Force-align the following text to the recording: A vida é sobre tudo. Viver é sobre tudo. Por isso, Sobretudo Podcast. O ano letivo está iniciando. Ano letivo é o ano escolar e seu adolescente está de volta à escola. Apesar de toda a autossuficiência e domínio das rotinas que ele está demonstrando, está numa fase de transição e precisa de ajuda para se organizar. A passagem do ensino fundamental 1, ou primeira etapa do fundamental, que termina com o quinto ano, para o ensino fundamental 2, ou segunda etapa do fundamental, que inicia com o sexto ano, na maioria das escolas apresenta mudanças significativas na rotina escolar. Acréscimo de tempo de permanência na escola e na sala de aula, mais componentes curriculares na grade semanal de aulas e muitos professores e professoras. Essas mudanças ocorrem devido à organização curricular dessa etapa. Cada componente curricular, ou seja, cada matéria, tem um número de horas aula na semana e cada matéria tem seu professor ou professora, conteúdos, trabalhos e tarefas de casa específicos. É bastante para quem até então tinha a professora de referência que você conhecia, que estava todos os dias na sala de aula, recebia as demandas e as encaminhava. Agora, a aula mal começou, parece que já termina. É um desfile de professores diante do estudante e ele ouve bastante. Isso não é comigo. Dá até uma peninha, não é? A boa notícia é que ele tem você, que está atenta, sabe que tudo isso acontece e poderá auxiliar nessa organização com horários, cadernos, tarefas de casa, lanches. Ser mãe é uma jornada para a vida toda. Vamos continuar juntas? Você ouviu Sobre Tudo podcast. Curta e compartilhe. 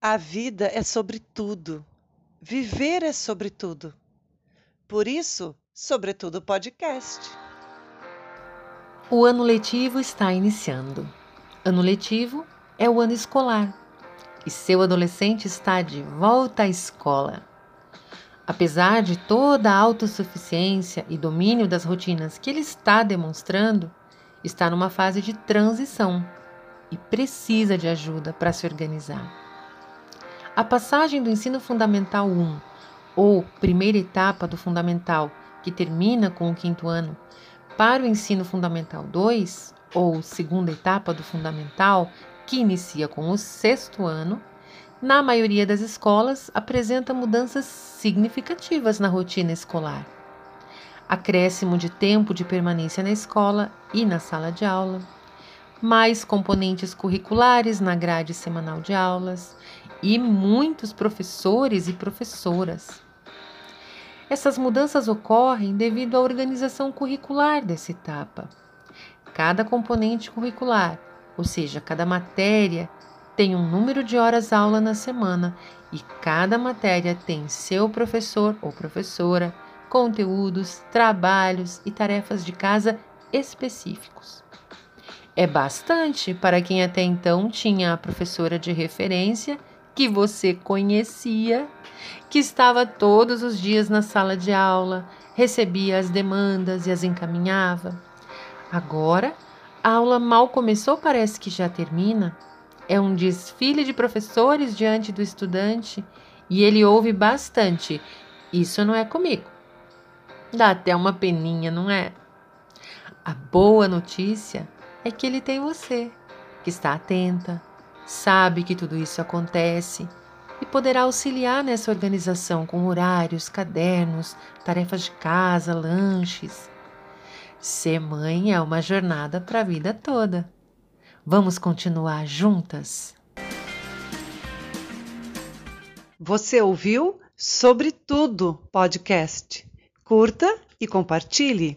A 0.00 0.16
vida 0.16 0.70
é 0.72 0.84
sobre 0.84 1.18
tudo. 1.18 1.84
Viver 2.40 3.02
é 3.02 3.12
sobre 3.12 3.50
tudo. 3.50 3.92
Por 4.86 5.08
isso, 5.08 5.56
Sobretudo 5.74 6.40
Podcast. 6.40 7.28
O 9.10 9.24
ano 9.24 9.42
letivo 9.42 9.98
está 9.98 10.32
iniciando. 10.32 11.12
Ano 11.64 11.82
letivo 11.82 12.46
é 12.78 12.88
o 12.88 13.00
ano 13.00 13.12
escolar 13.12 13.76
e 14.46 14.50
seu 14.50 14.82
adolescente 14.82 15.46
está 15.46 15.82
de 15.82 16.00
volta 16.00 16.62
à 16.62 16.68
escola. 16.68 17.44
Apesar 18.46 19.02
de 19.02 19.18
toda 19.18 19.68
a 19.68 19.76
autossuficiência 19.76 21.04
e 21.08 21.18
domínio 21.18 21.66
das 21.66 21.82
rotinas 21.82 22.38
que 22.38 22.48
ele 22.50 22.60
está 22.60 23.02
demonstrando, 23.02 23.90
está 24.44 24.70
numa 24.70 24.90
fase 24.90 25.20
de 25.20 25.32
transição 25.32 26.24
e 26.88 26.96
precisa 26.96 27.76
de 27.76 27.88
ajuda 27.88 28.32
para 28.32 28.52
se 28.52 28.64
organizar. 28.64 29.47
A 30.58 30.64
passagem 30.64 31.22
do 31.22 31.30
ensino 31.30 31.60
fundamental 31.60 32.26
1, 32.26 32.60
ou 33.14 33.44
primeira 33.60 33.96
etapa 33.96 34.44
do 34.44 34.56
fundamental, 34.56 35.30
que 35.62 35.70
termina 35.70 36.32
com 36.32 36.50
o 36.50 36.54
quinto 36.54 36.88
ano, 36.88 37.16
para 37.76 38.02
o 38.02 38.06
ensino 38.06 38.44
fundamental 38.44 39.04
2, 39.04 39.72
ou 39.94 40.20
segunda 40.20 40.72
etapa 40.72 41.14
do 41.14 41.22
fundamental, 41.22 42.10
que 42.44 42.58
inicia 42.58 43.06
com 43.06 43.30
o 43.30 43.38
sexto 43.38 44.04
ano, 44.04 44.42
na 45.00 45.22
maioria 45.22 45.64
das 45.64 45.80
escolas 45.80 46.50
apresenta 46.52 47.14
mudanças 47.14 47.64
significativas 47.64 48.98
na 48.98 49.06
rotina 49.06 49.52
escolar. 49.52 50.04
Acréscimo 51.08 51.78
de 51.78 51.88
tempo 51.88 52.34
de 52.34 52.44
permanência 52.44 53.04
na 53.04 53.12
escola 53.12 53.70
e 53.94 54.04
na 54.04 54.18
sala 54.18 54.50
de 54.50 54.64
aula, 54.64 54.98
mais 55.80 56.24
componentes 56.24 56.94
curriculares 56.94 57.78
na 57.78 57.94
grade 57.94 58.34
semanal 58.34 58.80
de 58.80 58.92
aulas 58.92 59.56
e 60.02 60.18
muitos 60.18 60.92
professores 60.92 61.88
e 61.88 61.92
professoras. 61.92 63.02
Essas 64.30 64.58
mudanças 64.58 65.08
ocorrem 65.08 65.74
devido 65.74 66.16
à 66.16 66.20
organização 66.20 66.92
curricular 66.92 67.64
dessa 67.64 67.92
etapa. 67.92 68.48
Cada 69.32 69.64
componente 69.64 70.30
curricular, 70.30 70.98
ou 71.36 71.44
seja, 71.44 71.80
cada 71.80 72.04
matéria, 72.04 72.88
tem 73.36 73.54
um 73.54 73.70
número 73.70 74.02
de 74.02 74.18
horas 74.18 74.52
aula 74.52 74.80
na 74.80 74.94
semana 74.94 75.56
e 75.92 76.00
cada 76.20 76.58
matéria 76.58 77.14
tem 77.14 77.48
seu 77.48 77.88
professor 77.88 78.56
ou 78.60 78.72
professora, 78.72 79.54
conteúdos, 79.88 80.82
trabalhos 80.92 81.80
e 81.86 81.90
tarefas 81.90 82.44
de 82.44 82.52
casa 82.52 82.98
específicos. 83.32 84.42
É 85.34 85.46
bastante 85.46 86.34
para 86.34 86.60
quem 86.60 86.82
até 86.82 87.00
então 87.00 87.48
tinha 87.48 87.92
a 87.92 87.96
professora 87.96 88.58
de 88.58 88.72
referência 88.72 89.56
que 89.98 90.06
você 90.06 90.54
conhecia, 90.54 91.66
que 92.30 92.38
estava 92.38 92.86
todos 92.86 93.42
os 93.42 93.60
dias 93.60 93.88
na 93.88 94.00
sala 94.00 94.36
de 94.36 94.52
aula, 94.52 95.04
recebia 95.34 95.98
as 95.98 96.08
demandas 96.08 96.86
e 96.86 96.92
as 96.92 97.02
encaminhava. 97.02 98.00
Agora, 98.70 99.34
a 99.82 99.90
aula 99.90 100.20
mal 100.20 100.50
começou, 100.50 100.98
parece 100.98 101.40
que 101.40 101.50
já 101.50 101.68
termina. 101.68 102.36
É 102.88 103.00
um 103.00 103.12
desfile 103.12 103.82
de 103.82 103.92
professores 103.92 104.76
diante 104.76 105.10
do 105.10 105.20
estudante 105.20 106.04
e 106.48 106.62
ele 106.62 106.84
ouve 106.84 107.12
bastante. 107.12 108.00
Isso 108.52 108.84
não 108.84 108.94
é 108.94 109.04
comigo. 109.04 109.50
Dá 110.52 110.70
até 110.70 110.94
uma 110.94 111.12
peninha, 111.12 111.72
não 111.72 111.90
é? 111.90 112.12
A 113.24 113.34
boa 113.34 113.88
notícia 113.88 114.68
é 115.04 115.10
que 115.10 115.26
ele 115.26 115.40
tem 115.40 115.58
você, 115.58 116.08
que 116.62 116.70
está 116.70 116.92
atenta, 116.92 117.60
sabe 118.08 118.64
que 118.64 118.74
tudo 118.74 118.96
isso 118.96 119.20
acontece 119.20 120.08
e 120.62 120.66
poderá 120.66 121.02
auxiliar 121.02 121.62
nessa 121.62 121.90
organização 121.90 122.66
com 122.66 122.86
horários, 122.86 123.48
cadernos, 123.48 124.34
tarefas 124.64 125.02
de 125.02 125.10
casa, 125.12 125.74
lanches. 125.74 126.68
Ser 127.60 128.00
mãe 128.00 128.52
é 128.52 128.60
uma 128.60 128.80
jornada 128.80 129.40
para 129.40 129.60
a 129.60 129.64
vida 129.64 129.92
toda. 129.92 130.50
Vamos 131.24 131.58
continuar 131.58 132.26
juntas? 132.26 133.14
Você 136.18 136.60
ouviu 136.62 137.20
Sobre 137.36 137.92
Tudo 137.92 138.54
podcast. 138.72 139.64
Curta 140.02 140.58
e 140.80 140.86
compartilhe. 140.86 141.76